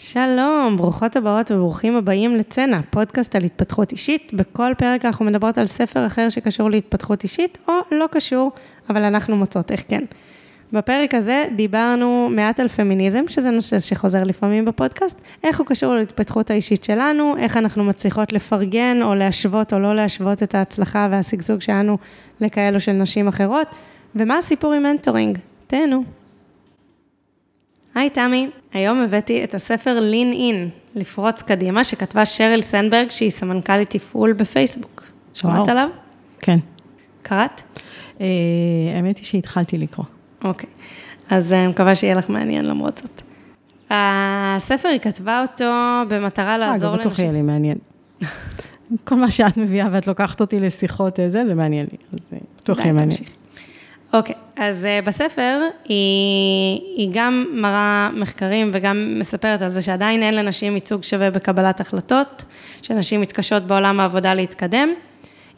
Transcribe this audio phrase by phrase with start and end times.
[0.00, 4.34] שלום, ברוכות הבאות וברוכים הבאים לצנע, פודקאסט על התפתחות אישית.
[4.34, 8.52] בכל פרק אנחנו מדברות על ספר אחר שקשור להתפתחות אישית, או לא קשור,
[8.90, 10.04] אבל אנחנו מוצאות איך כן.
[10.72, 16.50] בפרק הזה דיברנו מעט על פמיניזם, שזה נושא שחוזר לפעמים בפודקאסט, איך הוא קשור להתפתחות
[16.50, 21.98] האישית שלנו, איך אנחנו מצליחות לפרגן או להשוות או לא להשוות את ההצלחה והשגשוג שלנו
[22.40, 23.66] לכאלו של נשים אחרות,
[24.14, 25.38] ומה הסיפור עם מנטורינג.
[25.66, 26.17] תהנו.
[27.98, 33.90] היי תמי, היום הבאתי את הספר Lean In, לפרוץ קדימה, שכתבה שריל סנברג, שהיא סמנכ"לית
[33.90, 35.02] תפעול בפייסבוק.
[35.34, 35.88] שמעת עליו?
[36.40, 36.58] כן.
[37.22, 37.62] קראת?
[38.20, 38.26] אה,
[38.96, 40.06] האמת היא שהתחלתי לקרוא.
[40.44, 40.68] אוקיי,
[41.30, 43.22] אז אני מקווה שיהיה לך מעניין למרות זאת.
[43.90, 45.72] הספר, היא כתבה אותו
[46.08, 47.00] במטרה לעזור לנשים.
[47.00, 47.78] אה, בטוח יהיה לי מעניין.
[49.04, 52.78] כל מה שאת מביאה ואת לוקחת אותי לשיחות אה, זה, זה מעניין לי, אז בטוח
[52.78, 53.18] יהיה מעניין.
[54.12, 60.22] אוקיי, okay, אז uh, בספר היא, היא גם מראה מחקרים וגם מספרת על זה שעדיין
[60.22, 62.44] אין לנשים ייצוג שווה בקבלת החלטות,
[62.82, 64.88] שנשים מתקשות בעולם העבודה להתקדם.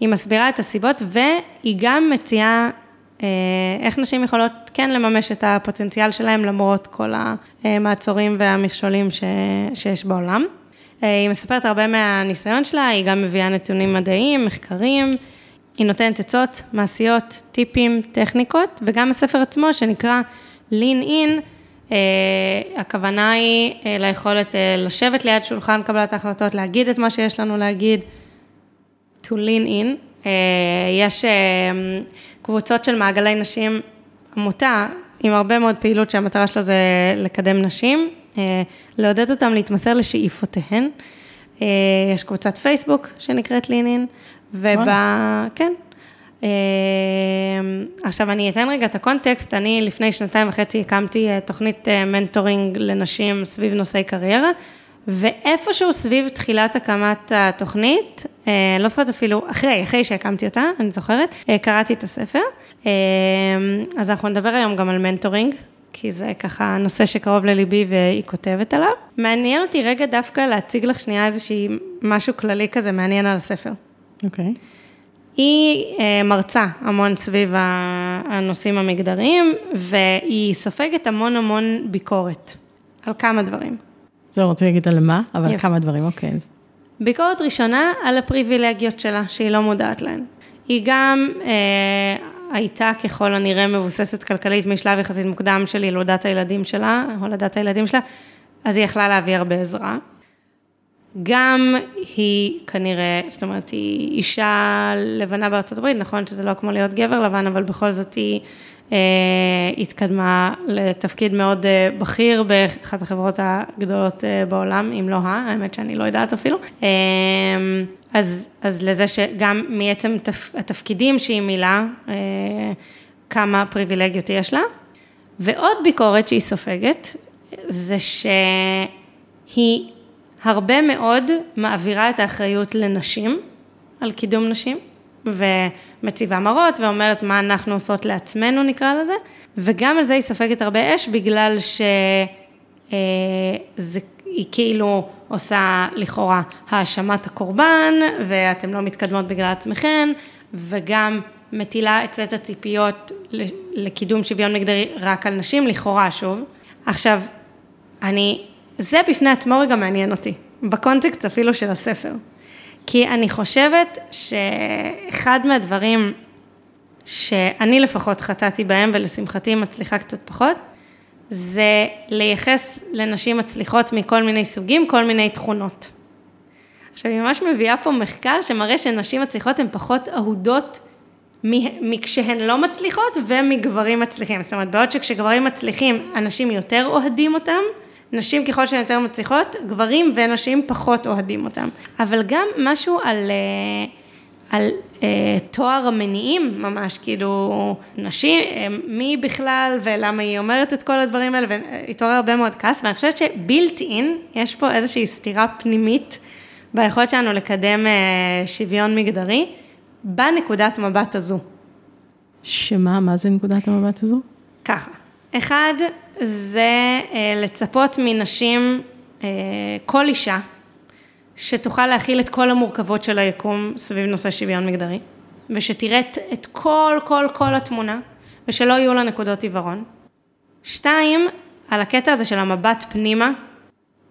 [0.00, 2.70] היא מסבירה את הסיבות והיא גם מציעה
[3.18, 3.22] uh,
[3.80, 7.12] איך נשים יכולות כן לממש את הפוטנציאל שלהם למרות כל
[7.64, 9.24] המעצורים והמכשולים ש,
[9.74, 10.44] שיש בעולם.
[11.00, 15.10] Uh, היא מספרת הרבה מהניסיון שלה, היא גם מביאה נתונים מדעיים, מחקרים.
[15.78, 20.20] היא נותנת עצות מעשיות, טיפים, טכניקות, וגם הספר עצמו שנקרא
[20.72, 21.40] Lean In,
[21.88, 21.92] uh,
[22.76, 27.56] הכוונה היא uh, ליכולת uh, לשבת ליד שולחן קבלת ההחלטות, להגיד את מה שיש לנו
[27.56, 28.00] להגיד,
[29.24, 29.86] to lean in.
[30.22, 30.26] Uh,
[31.00, 31.28] יש uh,
[32.42, 33.80] קבוצות של מעגלי נשים,
[34.36, 34.86] עמותה
[35.20, 36.74] עם הרבה מאוד פעילות שהמטרה שלו זה
[37.16, 38.38] לקדם נשים, uh,
[38.98, 40.88] לעודד אותם להתמסר לשאיפותיהן.
[42.14, 44.06] יש קבוצת פייסבוק שנקראת lean in.
[44.54, 44.88] וב...
[45.54, 45.72] כן.
[46.42, 46.48] אמ,
[48.02, 52.78] עכשיו אני אתן רגע את הקונטקסט, אני לפני שנתיים וחצי הקמתי אה, תוכנית אה, מנטורינג
[52.78, 54.50] לנשים סביב נושאי קריירה,
[55.08, 61.34] ואיפשהו סביב תחילת הקמת התוכנית, אה, לא זוכרת אפילו, אחרי, אחרי שהקמתי אותה, אני זוכרת,
[61.62, 62.40] קראתי את הספר.
[63.98, 65.54] אז אנחנו נדבר היום גם על מנטורינג,
[65.92, 68.92] כי זה ככה נושא שקרוב לליבי והיא כותבת עליו.
[69.16, 71.68] מעניין אותי רגע דווקא להציג לך שנייה איזושהי
[72.02, 73.70] משהו כללי כזה מעניין על הספר.
[74.24, 74.54] אוקיי.
[74.56, 74.58] Okay.
[75.36, 82.56] היא אה, מרצה המון סביב הנושאים המגדריים, והיא סופגת המון המון ביקורת
[83.06, 83.76] על כמה דברים.
[84.32, 85.58] זהו, רוצה להגיד על מה, אבל יפה.
[85.58, 86.30] כמה דברים, אוקיי.
[86.30, 86.32] Okay.
[87.00, 90.24] ביקורת ראשונה, על הפריבילגיות שלה, שהיא לא מודעת להן.
[90.68, 92.16] היא גם אה,
[92.52, 98.00] הייתה ככל הנראה מבוססת כלכלית משלב יחסית מוקדם של ילודת הילדים שלה, הולדת הילדים שלה,
[98.64, 99.98] אז היא יכלה להביא הרבה עזרה.
[101.22, 101.76] גם
[102.16, 107.20] היא כנראה, זאת אומרת, היא אישה לבנה בארצות הברית, נכון שזה לא כמו להיות גבר
[107.20, 108.40] לבן, אבל בכל זאת היא
[108.92, 108.98] אה,
[109.78, 115.96] התקדמה לתפקיד מאוד אה, בכיר באחת החברות הגדולות אה, בעולם, אם לא ה, האמת שאני
[115.96, 116.58] לא יודעת אפילו.
[116.82, 116.88] אה,
[118.14, 122.14] אז, אז לזה שגם מעצם תפ, התפקידים שהיא מילאה, אה,
[123.30, 124.62] כמה פריבילגיות יש לה.
[125.40, 127.16] ועוד ביקורת שהיא סופגת,
[127.68, 129.90] זה שהיא
[130.42, 131.24] הרבה מאוד
[131.56, 133.40] מעבירה את האחריות לנשים,
[134.00, 134.78] על קידום נשים,
[135.26, 139.12] ומציבה מראות ואומרת מה אנחנו עושות לעצמנו נקרא לזה,
[139.58, 142.28] וגם על זה היא סופגת הרבה אש בגלל שהיא
[142.92, 147.94] אה, כאילו עושה לכאורה האשמת הקורבן,
[148.26, 150.12] ואתם לא מתקדמות בגלל עצמכן,
[150.54, 151.20] וגם
[151.52, 153.12] מטילה את סט הציפיות
[153.72, 156.42] לקידום שוויון מגדרי רק על נשים, לכאורה שוב.
[156.86, 157.20] עכשיו,
[158.02, 158.42] אני
[158.80, 160.32] זה בפני עצמו רגע מעניין אותי,
[160.62, 162.12] בקונטקסט אפילו של הספר.
[162.86, 166.12] כי אני חושבת שאחד מהדברים
[167.04, 170.56] שאני לפחות חטאתי בהם, ולשמחתי מצליחה קצת פחות,
[171.30, 175.90] זה לייחס לנשים מצליחות מכל מיני סוגים, כל מיני תכונות.
[176.92, 180.80] עכשיו, היא ממש מביאה פה מחקר שמראה שנשים מצליחות הן פחות אהודות
[181.80, 184.42] מכשהן לא מצליחות ומגברים מצליחים.
[184.42, 187.60] זאת אומרת, בעוד שכשגברים מצליחים, אנשים יותר אוהדים אותם,
[188.12, 191.68] נשים ככל שהן יותר מצליחות, גברים ונשים פחות אוהדים אותם.
[192.00, 193.30] אבל גם משהו על...
[193.30, 194.00] אה,
[194.50, 194.70] על
[195.02, 201.34] אה, תואר המניעים ממש, כאילו, נשים, אה, מי בכלל ולמה היא אומרת את כל הדברים
[201.34, 206.18] האלה, והתעורר הרבה מאוד כעס, ואני חושבת שבילט אין, יש פה איזושהי סתירה פנימית
[206.74, 209.48] ביכולת שלנו לקדם אה, שוויון מגדרי,
[210.04, 211.38] בנקודת מבט הזו.
[212.42, 214.20] שמה, מה זה נקודת המבט הזו?
[214.64, 214.90] ככה,
[215.36, 215.74] אחד,
[216.22, 218.82] זה אה, לצפות מנשים,
[219.22, 219.28] אה,
[219.86, 220.38] כל אישה,
[221.36, 224.98] שתוכל להכיל את כל המורכבות של היקום סביב נושא שוויון מגדרי,
[225.50, 226.00] ושתראה
[226.32, 228.00] את כל, כל, כל התמונה,
[228.48, 229.84] ושלא יהיו לה נקודות עיוורון.
[230.62, 231.28] שתיים,
[231.68, 233.32] על הקטע הזה של המבט פנימה,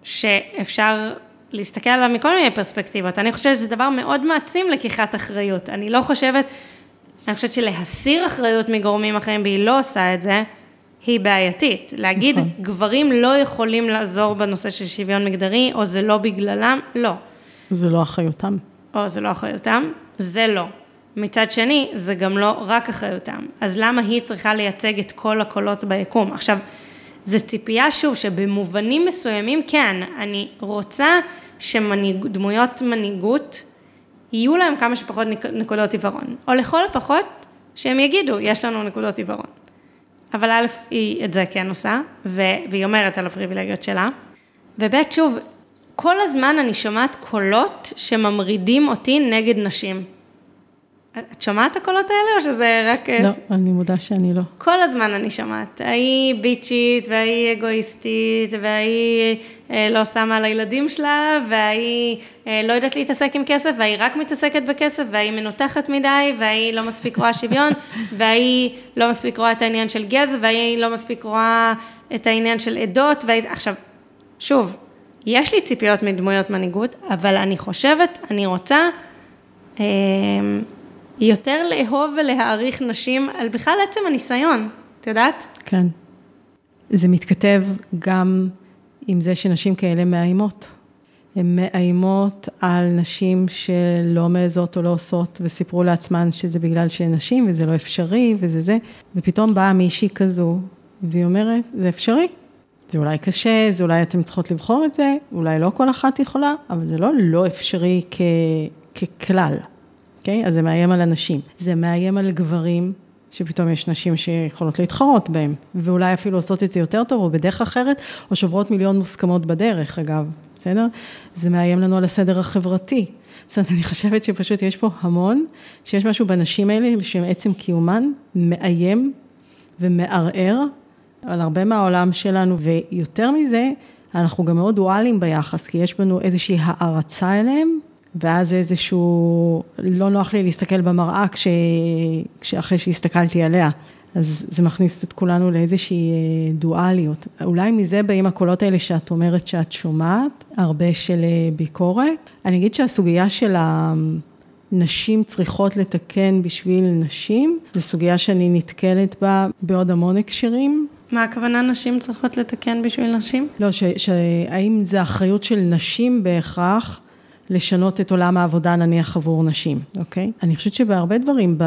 [0.03, 1.13] שאפשר
[1.51, 3.19] להסתכל עליו מכל מיני פרספקטיבות.
[3.19, 5.69] אני חושבת שזה דבר מאוד מעצים לקיחת אחריות.
[5.69, 6.45] אני לא חושבת,
[7.27, 10.44] אני חושבת שלהסיר אחריות מגורמים אחרים והיא לא עושה את זה,
[11.05, 11.93] היא בעייתית.
[11.97, 12.49] להגיד, נכון.
[12.61, 17.13] גברים לא יכולים לעזור בנושא של שוויון מגדרי, או זה לא בגללם, לא.
[17.71, 18.57] זה לא אחריותם.
[18.95, 20.65] או זה לא אחריותם, זה לא.
[21.15, 23.45] מצד שני, זה גם לא רק אחריותם.
[23.61, 26.33] אז למה היא צריכה לייצג את כל הקולות ביקום?
[26.33, 26.57] עכשיו,
[27.23, 31.19] זו ציפייה, שוב, שבמובנים מסוימים, כן, אני רוצה
[31.59, 33.63] שדמויות מנהיגות,
[34.31, 36.35] יהיו להם כמה שפחות נקודות עיוורון.
[36.47, 39.45] או לכל הפחות, שהם יגידו, יש לנו נקודות עיוורון.
[40.33, 44.05] אבל א', היא את זה כן עושה, והיא אומרת על הפריבילגיות שלה.
[44.79, 45.37] וב', שוב,
[45.95, 50.03] כל הזמן אני שומעת קולות שממרידים אותי נגד נשים.
[51.17, 53.09] את שומעת את הקולות האלה, או שזה רק...
[53.09, 54.41] לא, אני מודה שאני לא.
[54.57, 55.81] כל הזמן אני שומעת.
[55.81, 59.35] ההיא ביצ'ית, וההיא אגואיסטית, וההיא
[59.71, 62.17] אה, לא שמה על הילדים שלה, וההיא
[62.47, 66.83] אה, לא יודעת להתעסק עם כסף, וההיא רק מתעסקת בכסף, וההיא מנותחת מדי, וההיא לא
[66.83, 67.73] מספיק רואה שוויון,
[68.17, 71.73] וההיא לא מספיק רואה את העניין של גזע, וההיא לא מספיק רואה
[72.15, 73.44] את העניין של עדות, והיא...
[73.50, 73.73] עכשיו,
[74.39, 74.75] שוב,
[75.25, 78.89] יש לי ציפיות מדמויות מנהיגות, אבל אני חושבת, אני רוצה...
[79.79, 79.85] אה,
[81.19, 84.69] יותר לאהוב ולהעריך נשים על בכלל עצם הניסיון,
[85.01, 85.60] את יודעת?
[85.66, 85.88] כן.
[86.89, 87.63] זה מתכתב
[88.00, 88.50] גם
[89.07, 90.68] עם זה שנשים כאלה מאיימות.
[91.36, 97.45] הן מאיימות על נשים שלא מעזות או לא עושות, וסיפרו לעצמן שזה בגלל שהן נשים
[97.50, 98.77] וזה לא אפשרי וזה זה,
[99.16, 100.60] ופתאום באה מישהי כזו,
[101.04, 102.27] והיא אומרת, זה אפשרי.
[102.89, 106.54] זה אולי קשה, זה אולי אתן צריכות לבחור את זה, אולי לא כל אחת יכולה,
[106.69, 108.21] אבל זה לא לא אפשרי כ...
[108.95, 109.56] ככלל.
[110.19, 110.45] אוקיי?
[110.45, 111.39] אז זה מאיים על אנשים.
[111.57, 112.94] זה מאיים על גברים,
[113.31, 117.62] שפתאום יש נשים שיכולות להתחרות בהם, ואולי אפילו עושות את זה יותר טוב, או בדרך
[117.62, 118.01] אחרת,
[118.31, 120.25] או שוברות מיליון מוסכמות בדרך, אגב,
[120.56, 120.88] בסדר?
[121.36, 123.06] זה מאיים לנו על הסדר החברתי.
[123.48, 125.45] זאת אומרת, אני חושבת שפשוט יש פה המון,
[125.83, 128.04] שיש משהו בנשים האלה, שעצם קיומן
[128.36, 129.13] מאיים
[129.80, 130.63] ומערער
[131.24, 133.69] על הרבה מהעולם שלנו, ויותר מזה,
[134.16, 137.80] אנחנו גם מאוד דואליים ביחס, כי יש בנו איזושהי הערצה אליהם,
[138.24, 141.48] ואז איזשהו, לא נוח לי להסתכל במראה כש,
[142.42, 143.69] כשאחרי שהסתכלתי עליה.
[144.16, 147.27] אז זה מכניס את כולנו לאיזושהי אה, דואליות.
[147.44, 152.30] אולי מזה באים הקולות האלה שאת אומרת שאת שומעת, הרבה של אה, ביקורת.
[152.45, 159.92] אני אגיד שהסוגיה של הנשים צריכות לתקן בשביל נשים, זו סוגיה שאני נתקלת בה בעוד
[159.92, 160.88] המון הקשרים.
[161.12, 163.48] מה הכוונה נשים צריכות לתקן בשביל נשים?
[163.60, 163.68] לא,
[163.98, 167.01] שהאם זה אחריות של נשים בהכרח?
[167.49, 170.31] לשנות את עולם העבודה נניח עבור נשים, אוקיי?
[170.43, 171.57] אני חושבת שבהרבה דברים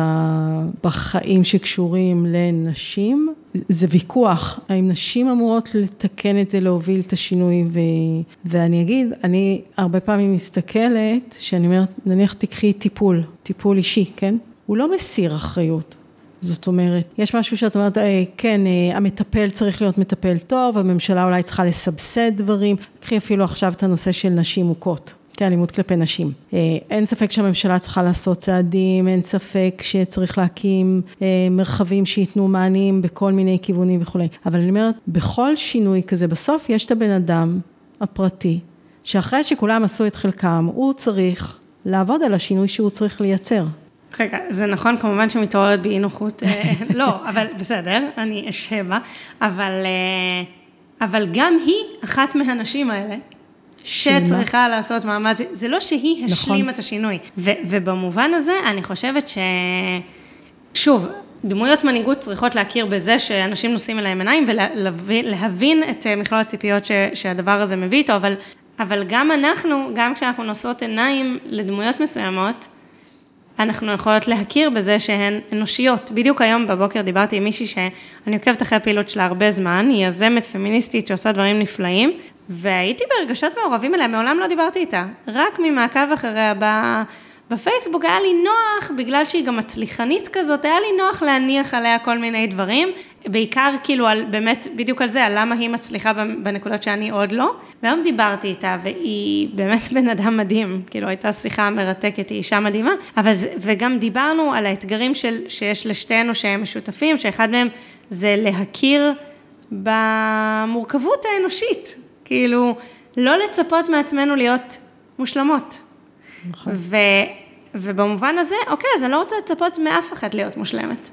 [0.84, 7.78] בחיים שקשורים לנשים, זה ויכוח, האם נשים אמורות לתקן את זה, להוביל את השינוי, ו...
[8.44, 14.36] ואני אגיד, אני הרבה פעמים מסתכלת, שאני אומרת, נניח תקחי טיפול, טיפול אישי, כן?
[14.66, 15.96] הוא לא מסיר אחריות.
[16.40, 21.24] זאת אומרת, יש משהו שאת אומרת, אה, כן, אה, המטפל צריך להיות מטפל טוב, הממשלה
[21.24, 25.12] אולי צריכה לסבסד דברים, קחי אפילו עכשיו את הנושא של נשים מוכות.
[25.42, 26.32] כאלימות כלפי נשים.
[26.54, 26.58] אה,
[26.90, 33.32] אין ספק שהממשלה צריכה לעשות צעדים, אין ספק שצריך להקים אה, מרחבים שייתנו מענים בכל
[33.32, 34.28] מיני כיוונים וכולי.
[34.46, 37.58] אבל אני אומרת, בכל שינוי כזה, בסוף יש את הבן אדם
[38.00, 38.60] הפרטי,
[39.04, 43.64] שאחרי שכולם עשו את חלקם, הוא צריך לעבוד על השינוי שהוא צריך לייצר.
[44.20, 48.98] רגע, זה נכון, כמובן שמתעוררת באי נוחות, אה, לא, אבל בסדר, אני אשב בה,
[49.40, 49.72] אבל,
[51.00, 53.16] אבל גם היא אחת מהנשים האלה,
[53.84, 56.32] שצריכה לעשות מאמץ, זה לא שהיא נכון.
[56.32, 57.18] השלימה את השינוי.
[57.38, 59.38] ו, ובמובן הזה, אני חושבת ש...
[60.74, 61.06] שוב,
[61.44, 64.46] דמויות מנהיגות צריכות להכיר בזה שאנשים נושאים אליהם עיניים
[65.06, 68.34] ולהבין את אה, מכלול הציפיות ש, שהדבר הזה מביא איתו, אבל,
[68.78, 72.68] אבל גם אנחנו, גם כשאנחנו נושאות עיניים לדמויות מסוימות,
[73.58, 76.12] אנחנו יכולות להכיר בזה שהן אנושיות.
[76.14, 80.46] בדיוק היום בבוקר דיברתי עם מישהי שאני עוקבת אחרי הפעילות שלה הרבה זמן, היא יזמת
[80.46, 82.12] פמיניסטית שעושה דברים נפלאים,
[82.48, 85.04] והייתי ברגשות מעורבים אליה, מעולם לא דיברתי איתה.
[85.28, 86.54] רק ממעקב אחריה
[87.50, 92.18] בפייסבוק היה לי נוח, בגלל שהיא גם מצליחנית כזאת, היה לי נוח להניח עליה כל
[92.18, 92.88] מיני דברים,
[93.26, 97.54] בעיקר כאילו על, באמת, בדיוק על זה, על למה היא מצליחה בנקודות שאני עוד לא.
[97.82, 102.92] והיום דיברתי איתה, והיא באמת בן אדם מדהים, כאילו הייתה שיחה מרתקת, היא אישה מדהימה,
[103.16, 107.68] אבל זה, וגם דיברנו על האתגרים של, שיש לשתינו שהם משותפים, שאחד מהם
[108.08, 109.12] זה להכיר
[109.72, 112.76] במורכבות האנושית, כאילו,
[113.16, 114.78] לא לצפות מעצמנו להיות
[115.18, 115.82] מושלמות.
[116.50, 116.72] נכון.
[116.76, 116.96] ו,
[117.74, 121.08] ובמובן הזה, אוקיי, אז אני לא רוצה לצפות מאף אחת להיות מושלמת.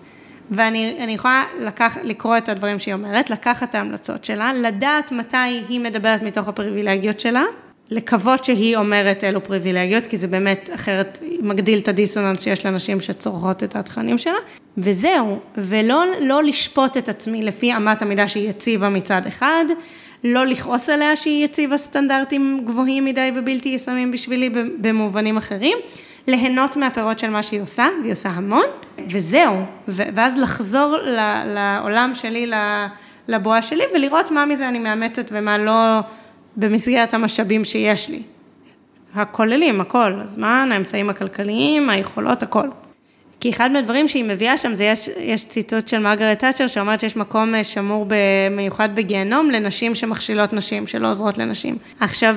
[0.52, 5.80] ואני יכולה לקח, לקרוא את הדברים שהיא אומרת, לקחת את ההמלצות שלה, לדעת מתי היא
[5.80, 7.44] מדברת מתוך הפריבילגיות שלה,
[7.90, 13.64] לקוות שהיא אומרת אלו פריבילגיות, כי זה באמת אחרת מגדיל את הדיסוננס שיש לאנשים שצורכות
[13.64, 14.38] את התכנים שלה,
[14.78, 19.66] וזהו, ולא לא לשפוט את עצמי לפי אמת המידה שהיא הציבה מצד אחד,
[20.24, 24.50] לא לכעוס עליה שהיא הציבה סטנדרטים גבוהים מדי ובלתי ישמים בשבילי
[24.82, 25.78] במובנים אחרים,
[26.28, 28.66] ליהנות מהפירות של מה שהיא עושה, והיא עושה המון,
[29.10, 29.56] וזהו,
[29.88, 30.98] ואז לחזור
[31.46, 32.52] לעולם שלי,
[33.28, 36.00] לבועה שלי, ולראות מה מזה אני מאמצת ומה לא
[36.56, 38.22] במסגרת המשאבים שיש לי.
[39.16, 42.68] הכוללים, הכל, הזמן, האמצעים הכלכליים, היכולות, הכל.
[43.40, 47.16] כי אחד מהדברים שהיא מביאה שם, זה יש, יש ציטוט של מרגרט תאצ'ר, שאומרת שיש
[47.16, 51.78] מקום אה, שמור במיוחד בגיהנום לנשים שמכשילות נשים, שלא עוזרות לנשים.
[52.00, 52.36] עכשיו,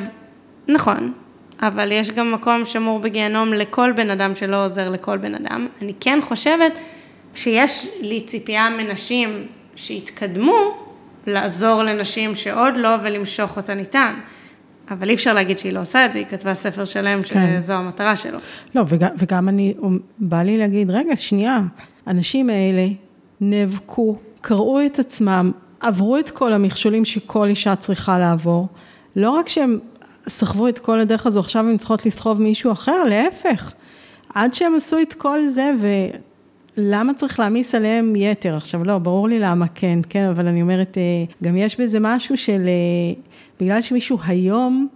[0.68, 1.12] נכון,
[1.60, 5.66] אבל יש גם מקום שמור בגיהנום לכל בן אדם שלא עוזר לכל בן אדם.
[5.82, 6.78] אני כן חושבת
[7.34, 10.86] שיש לי ציפייה מנשים שהתקדמו,
[11.26, 14.14] לעזור לנשים שעוד לא ולמשוך אותה ניתן.
[14.90, 17.60] אבל אי אפשר להגיד שהיא לא עושה את זה, היא כתבה ספר שלם כן.
[17.60, 18.38] שזו המטרה שלו.
[18.74, 19.74] לא, וגם, וגם אני,
[20.18, 21.60] בא לי להגיד, רגע, שנייה,
[22.06, 22.88] הנשים האלה
[23.40, 28.68] נאבקו, קראו את עצמם, עברו את כל המכשולים שכל אישה צריכה לעבור.
[29.16, 29.78] לא רק שהם
[30.28, 33.72] סחבו את כל הדרך הזו, עכשיו הן צריכות לסחוב מישהו אחר, להפך.
[34.34, 35.72] עד שהם עשו את כל זה,
[36.76, 38.56] ולמה צריך להעמיס עליהם יתר?
[38.56, 42.36] עכשיו, לא, ברור לי למה כן, כן, אבל אני אומרת, אה, גם יש בזה משהו
[42.36, 43.14] של, אה,
[43.60, 44.88] בגלל שמישהו היום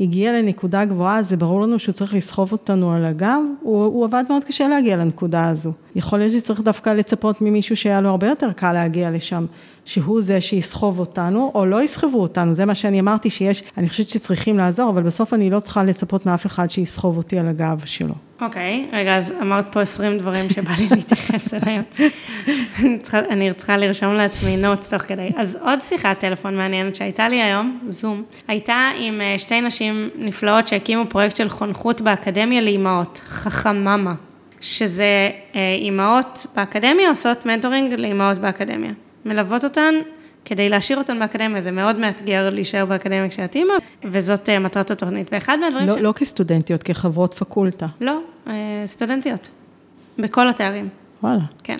[0.00, 4.24] הגיע לנקודה גבוהה, זה ברור לנו שהוא צריך לסחוב אותנו על הגב, הוא, הוא עבד
[4.28, 5.72] מאוד קשה להגיע לנקודה הזו.
[5.96, 9.46] יכול להיות שצריך דווקא לצפות ממישהו שהיה לו הרבה יותר קל להגיע לשם.
[9.84, 14.08] שהוא זה שיסחוב אותנו, או לא יסחבו אותנו, זה מה שאני אמרתי שיש, אני חושבת
[14.08, 18.14] שצריכים לעזור, אבל בסוף אני לא צריכה לצפות מאף אחד שיסחוב אותי על הגב שלו.
[18.40, 21.82] אוקיי, okay, רגע, אז אמרת פה 20 דברים שבא לי להתייחס אליהם.
[23.30, 25.30] אני, צריכה, לרשום לעצמי נוטס תוך כדי.
[25.36, 30.68] אז עוד שיחת טלפון מעניינת שהייתה לי היום, זום, הייתה עם אה, שתי נשים נפלאות
[30.68, 34.14] שהקימו פרויקט של חונכות באקדמיה לאימהות, חכממה,
[34.60, 38.92] שזה אה, אימהות באקדמיה עושות מנטורינג לאימהות באקדמיה.
[39.24, 39.94] מלוות אותן
[40.46, 43.74] כדי להשאיר אותן באקדמיה, זה מאוד מאתגר להישאר באקדמיה כשאת אימא,
[44.04, 45.28] וזאת אה, מטרת התוכנית.
[45.32, 46.00] ואחד מהדברים לא, ש...
[46.00, 47.86] לא כסטודנטיות, כחברות פקולטה.
[48.00, 49.48] לא, אה, סטודנטיות,
[50.18, 50.88] בכל התארים.
[51.22, 51.40] וואלה.
[51.64, 51.76] כן.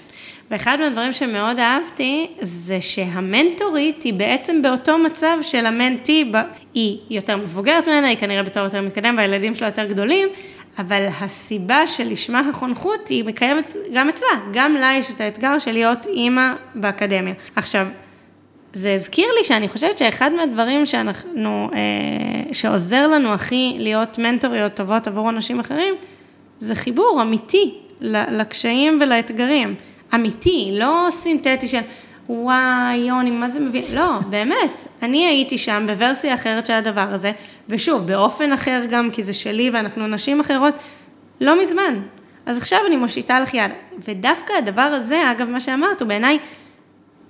[0.50, 6.32] ואחד מהדברים שמאוד אהבתי, זה שהמנטורית היא בעצם באותו מצב של המנטי,
[6.74, 10.28] היא יותר מבוגרת ממנה, היא כנראה בתור יותר מתקדם, והילדים שלה יותר גדולים,
[10.78, 16.06] אבל הסיבה שלשמה החונכות היא מקיימת גם אצלה, גם לה יש את האתגר של להיות
[16.06, 17.34] אימא באקדמיה.
[17.56, 17.86] עכשיו,
[18.76, 25.06] זה הזכיר לי שאני חושבת שאחד מהדברים שאנחנו, אה, שעוזר לנו הכי להיות מנטוריות טובות
[25.06, 25.94] עבור אנשים אחרים,
[26.58, 29.74] זה חיבור אמיתי לקשיים ולאתגרים.
[30.14, 31.80] אמיתי, לא סינתטי של
[32.28, 33.84] וואי, יוני, מה זה מבין?
[33.94, 37.32] לא, באמת, אני הייתי שם בוורסיה אחרת של הדבר הזה,
[37.68, 40.74] ושוב, באופן אחר גם, כי זה שלי ואנחנו נשים אחרות,
[41.40, 42.00] לא מזמן.
[42.46, 43.70] אז עכשיו אני מושיטה לך יד.
[44.08, 46.38] ודווקא הדבר הזה, אגב, מה שאמרת, הוא בעיניי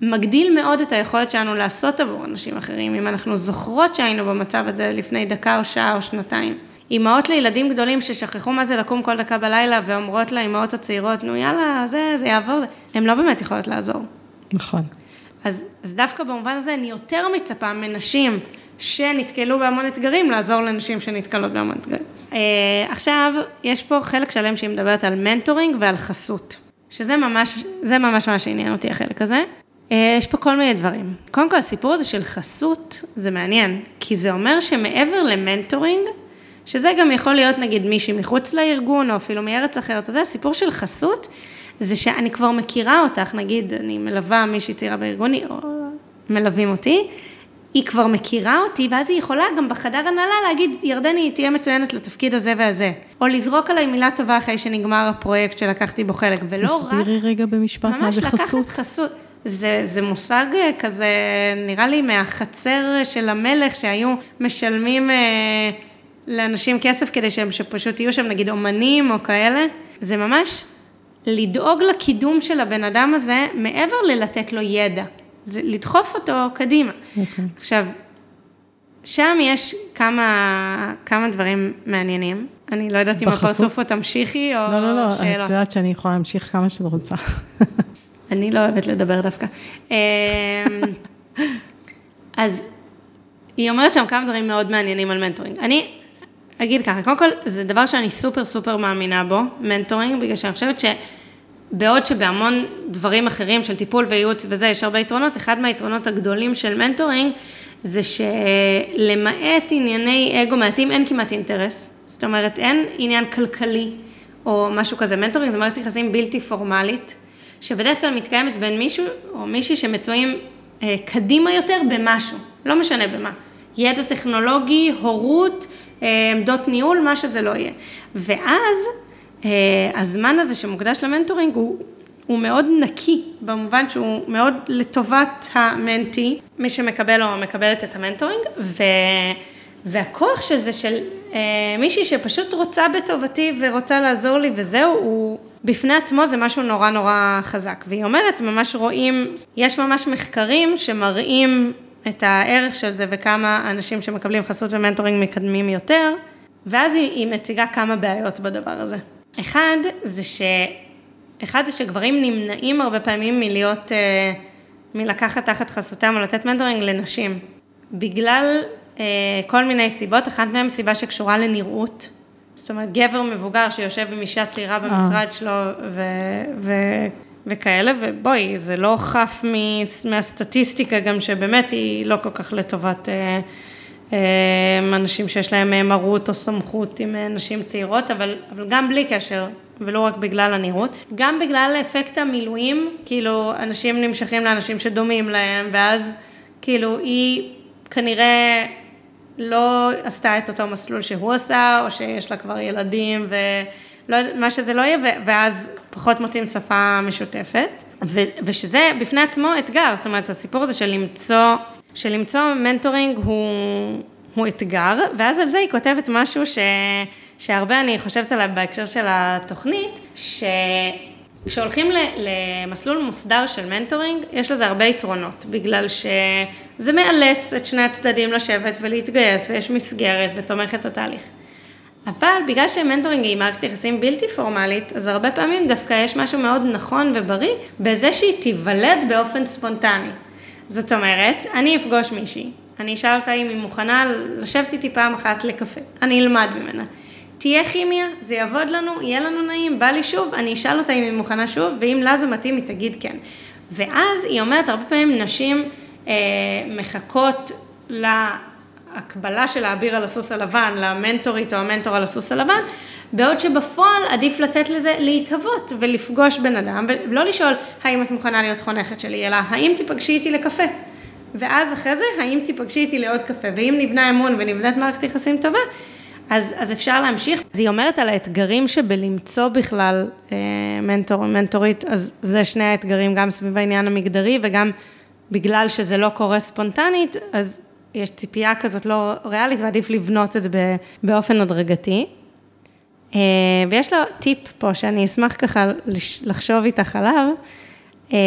[0.01, 4.93] מגדיל מאוד את היכולת שלנו לעשות עבור אנשים אחרים, אם אנחנו זוכרות שהיינו במצב הזה
[4.93, 6.59] לפני דקה או שעה או שנתיים.
[6.91, 11.83] אימהות לילדים גדולים ששכחו מה זה לקום כל דקה בלילה ואומרות לאימהות הצעירות, נו יאללה,
[11.87, 12.61] זה, זה יעבור,
[12.95, 14.03] הן לא באמת יכולות לעזור.
[14.53, 14.83] נכון.
[15.45, 18.39] אז, אז דווקא במובן הזה אני יותר מצפה מנשים
[18.79, 22.03] שנתקלו בהמון אתגרים, לעזור לנשים שנתקלות בהמון אתגרים.
[22.33, 22.39] אה,
[22.91, 23.33] עכשיו,
[23.65, 26.57] יש פה חלק שלם שהיא מדברת על מנטורינג ועל חסות,
[26.91, 29.45] שזה ממש, זה ממש מה שעניין אותי החלק הזה.
[29.93, 31.15] אה, יש פה כל מיני דברים.
[31.31, 36.09] קודם כל, הסיפור הזה של חסות, זה מעניין, כי זה אומר שמעבר למנטורינג,
[36.67, 40.71] שזה גם יכול להיות נגיד מישהי מחוץ לארגון, או אפילו מארץ אחרת, זה הסיפור של
[40.71, 41.29] חסות,
[41.81, 45.57] זה שאני כבר מכירה אותך, נגיד, אני מלווה מישהי צעירה בארגוני, או
[46.31, 47.07] מלווים אותי,
[47.75, 52.35] היא כבר מכירה אותי, ואז היא יכולה גם בחדר הנהלה להגיד, ירדני, תהיה מצוינת לתפקיד
[52.35, 52.93] הזה והזה.
[53.21, 56.87] או לזרוק עליי מילה טובה אחרי שנגמר הפרויקט שלקחתי בו חלק, ולא רק...
[56.87, 58.55] תסבירי רגע במשפט מה זה חסות.
[58.55, 59.11] ממש לקחת חסות.
[59.47, 61.07] זה, זה מושג אה, כזה,
[61.67, 65.71] נראה לי מהחצר של המלך, שהיו משלמים אה,
[66.27, 69.67] לאנשים כסף כדי שהם שפשוט יהיו שם, נגיד אומנים או כאלה.
[70.01, 70.65] זה ממש
[71.27, 75.05] לדאוג לקידום של הבן אדם הזה, מעבר ללתת לו ידע,
[75.45, 76.93] זה לדחוף אותו קדימה.
[76.93, 77.21] Okay.
[77.21, 77.45] אוקיי.
[77.57, 77.87] עכשיו,
[79.05, 82.47] שם יש כמה, כמה דברים מעניינים.
[82.73, 84.83] אני לא יודעת אם הפרצוף פה תמשיכי או שאלות.
[84.83, 87.15] לא, לא, לא, את יודעת שאני יכולה להמשיך כמה שאת רוצה.
[88.33, 89.47] אני לא אוהבת לדבר דווקא.
[89.91, 89.97] אמ,
[92.37, 92.67] אז
[93.57, 95.59] היא אומרת שם כמה דברים מאוד מעניינים על מנטורינג.
[95.59, 95.87] אני
[96.59, 100.85] אגיד ככה, קודם כל, זה דבר שאני super super מאמינה בו, מנטורינג, בגלל שאני חושבת
[101.73, 106.79] בעוד שבהמון דברים אחרים של טיפול וייעוץ וזה, יש הרבה יתרונות, אחד מהיתרונות הגדולים של
[106.79, 107.33] מנטורינג,
[107.83, 111.93] זה שלמעט ענייני אגו מעטים, אין כמעט אינטרס.
[112.07, 113.91] זאת אומרת, אין עניין כלכלי
[114.47, 115.17] או משהו כזה.
[115.17, 117.17] מנטורינג זה מערכת יחסים בלתי פורמלית,
[117.61, 120.39] שבדרך כלל מתקיימת בין מישהו או מישהי שמצויים
[120.83, 123.31] אה, קדימה יותר במשהו, לא משנה במה.
[123.77, 125.67] ידע טכנולוגי, הורות,
[126.03, 127.73] אה, עמדות ניהול, מה שזה לא יהיה.
[128.15, 128.77] ואז
[129.45, 129.51] אה,
[129.95, 131.79] הזמן הזה שמוקדש למנטורינג הוא,
[132.27, 138.41] הוא מאוד נקי, במובן שהוא מאוד לטובת ה mentee, מי שמקבל או מקבלת את המנטורינג,
[138.59, 138.83] ו,
[139.85, 140.99] והכוח של זה, של
[141.33, 141.41] אה,
[141.79, 147.41] מישהי שפשוט רוצה בטובתי ורוצה לעזור לי וזהו, הוא בפני עצמו זה משהו נורא נורא
[147.43, 147.85] חזק.
[147.89, 151.73] והיא אומרת, ממש רואים, יש ממש מחקרים שמראים
[152.09, 156.15] את הערך של זה וכמה אנשים שמקבלים חסות ומנטורינג מקדמים יותר,
[156.67, 158.97] ואז היא, היא מציגה כמה בעיות בדבר הזה.
[159.41, 160.43] אחד, זה ש...
[161.45, 164.33] אחד זה שגברים נמנעים הרבה פעמים מלהיות, אה,
[164.95, 167.39] מלקחת תחת חסותם או לתת מנטורינג לנשים.
[167.93, 168.61] בגלל
[169.01, 169.05] אה,
[169.47, 172.09] כל מיני סיבות, אחת מהן סיבה שקשורה לנראות.
[172.57, 175.51] זאת אומרת, גבר מבוגר שיושב עם אישה צעירה במשרד שלו
[175.91, 176.03] ו,
[176.59, 176.73] ו,
[177.47, 179.45] וכאלה, ובואי, זה לא חף
[180.05, 183.09] מהסטטיסטיקה גם שבאמת היא לא כל כך לטובת
[184.13, 184.19] אה,
[184.93, 189.47] אנשים שיש להם מרות או סמכות עם נשים צעירות, אבל, אבל גם בלי קשר,
[189.81, 196.15] ולא רק בגלל הנראות, גם בגלל אפקט המילואים, כאילו אנשים נמשכים לאנשים שדומים להם, ואז
[196.63, 197.53] כאילו היא
[197.91, 198.67] כנראה
[199.39, 203.27] לא עשתה את אותו מסלול שהוא עשה, או שיש לה כבר ילדים,
[204.09, 207.69] ולא, מה שזה לא יהיה, ואז פחות מוצאים שפה משותפת,
[208.05, 211.55] ו, ושזה בפני עצמו אתגר, זאת אומרת, הסיפור הזה של למצוא,
[211.95, 214.03] של למצוא מנטורינג הוא,
[214.35, 216.59] הוא אתגר, ואז על זה היא כותבת משהו ש...
[217.39, 220.01] שהרבה אני חושבת עליו בהקשר של התוכנית,
[221.47, 228.33] שכשהולכים למסלול מוסדר של מנטורינג, יש לזה הרבה יתרונות, בגלל שזה מאלץ את שני הצדדים
[228.33, 231.23] לשבת ולהתגייס, ויש מסגרת ותומכת את התהליך.
[232.07, 236.63] אבל בגלל שמנטורינג היא מערכת יחסים בלתי פורמלית, אז הרבה פעמים דווקא יש משהו מאוד
[236.73, 240.11] נכון ובריא בזה שהיא תיוולד באופן ספונטני.
[240.69, 245.45] זאת אומרת, אני אפגוש מישהי, אני אשאל אותה אם היא מוכנה לשבת איתי פעם אחת
[245.45, 246.85] לקפה, אני אלמד ממנה.
[247.39, 251.03] תהיה כימיה, זה יעבוד לנו, יהיה לנו נעים, בא לי שוב, אני אשאל אותה אם
[251.03, 253.17] היא מוכנה שוב, ואם לה זה מתאים, היא תגיד כן.
[253.71, 255.69] ואז היא אומרת, הרבה פעמים נשים
[256.09, 256.15] אה,
[256.69, 257.53] מחכות
[257.89, 262.61] להקבלה של האביר על הסוס הלבן, למנטורית או המנטור על הסוס הלבן,
[263.13, 267.53] בעוד שבפועל עדיף לתת לזה להתהוות ולפגוש בן אדם, ולא לשאול
[267.85, 270.65] האם את מוכנה להיות חונכת שלי, אלא האם תיפגשי איתי לקפה.
[271.35, 275.59] ואז אחרי זה, האם תיפגשי איתי לעוד קפה, ואם נבנה אמון ונבנית מערכת יחסים טובה,
[276.31, 277.43] אז, אז אפשר להמשיך.
[277.55, 280.37] אז היא אומרת על האתגרים שבלמצוא בכלל אה,
[280.83, 284.71] מנטור מנטורית, אז זה שני האתגרים, גם סביב העניין המגדרי וגם
[285.31, 287.61] בגלל שזה לא קורה ספונטנית, אז
[287.95, 292.07] יש ציפייה כזאת לא ריאלית ועדיף לבנות את זה באופן הדרגתי.
[293.15, 293.21] אה,
[293.71, 295.73] ויש לו טיפ פה שאני אשמח ככה
[296.25, 297.29] לחשוב איתך עליו,
[298.13, 298.19] אה,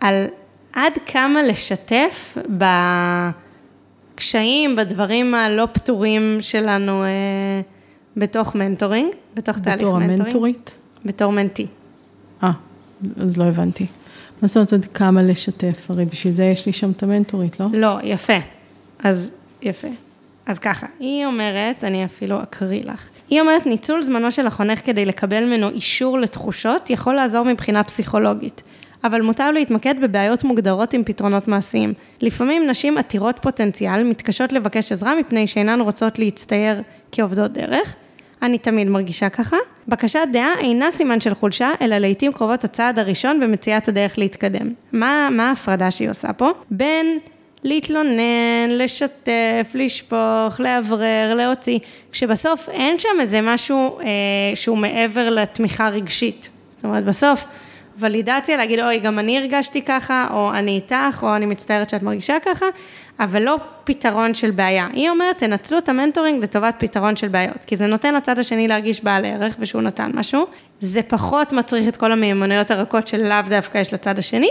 [0.00, 0.26] על
[0.72, 2.64] עד כמה לשתף ב...
[4.20, 7.08] בקשיים, בדברים הלא פתורים שלנו אה,
[8.16, 10.12] בתוך מנטורינג, בתוך תהליך מנטורינג.
[10.12, 10.74] בתור המנטורית?
[11.04, 11.66] בתור מנטי.
[12.42, 12.50] אה,
[13.16, 13.86] אז לא הבנתי.
[14.42, 15.86] מה זאת אומרת עד כמה לשתף?
[15.90, 17.66] הרי בשביל זה יש לי שם את המנטורית, לא?
[17.72, 18.38] לא, יפה.
[18.98, 19.30] אז
[19.62, 19.88] יפה.
[20.46, 25.04] אז ככה, היא אומרת, אני אפילו אקריא לך, היא אומרת, ניצול זמנו של החונך כדי
[25.04, 28.62] לקבל ממנו אישור לתחושות, יכול לעזור מבחינה פסיכולוגית.
[29.04, 31.94] אבל מותר להתמקד בבעיות מוגדרות עם פתרונות מעשיים.
[32.20, 36.82] לפעמים נשים עתירות פוטנציאל מתקשות לבקש עזרה מפני שאינן רוצות להצטייר
[37.12, 37.96] כעובדות דרך.
[38.42, 39.56] אני תמיד מרגישה ככה.
[39.88, 44.72] בקשת דעה אינה סימן של חולשה, אלא לעיתים קרובות הצעד הראשון במציאת הדרך להתקדם.
[44.92, 46.50] מה, מה ההפרדה שהיא עושה פה?
[46.70, 47.18] בין
[47.64, 51.78] להתלונן, לשתף, לשפוך, לאוורר, להוציא,
[52.12, 54.06] כשבסוף אין שם איזה משהו אה,
[54.54, 56.48] שהוא מעבר לתמיכה רגשית.
[56.68, 57.44] זאת אומרת, בסוף
[58.00, 62.36] ולידציה, להגיד, אוי, גם אני הרגשתי ככה, או אני איתך, או אני מצטערת שאת מרגישה
[62.42, 62.66] ככה,
[63.20, 64.86] אבל לא פתרון של בעיה.
[64.92, 69.04] היא אומרת, תנצלו את המנטורינג לטובת פתרון של בעיות, כי זה נותן לצד השני להרגיש
[69.04, 70.46] בעל ערך ושהוא נתן משהו,
[70.80, 74.50] זה פחות מצריך את כל המיומנויות הרכות שלאו דווקא יש לצד השני,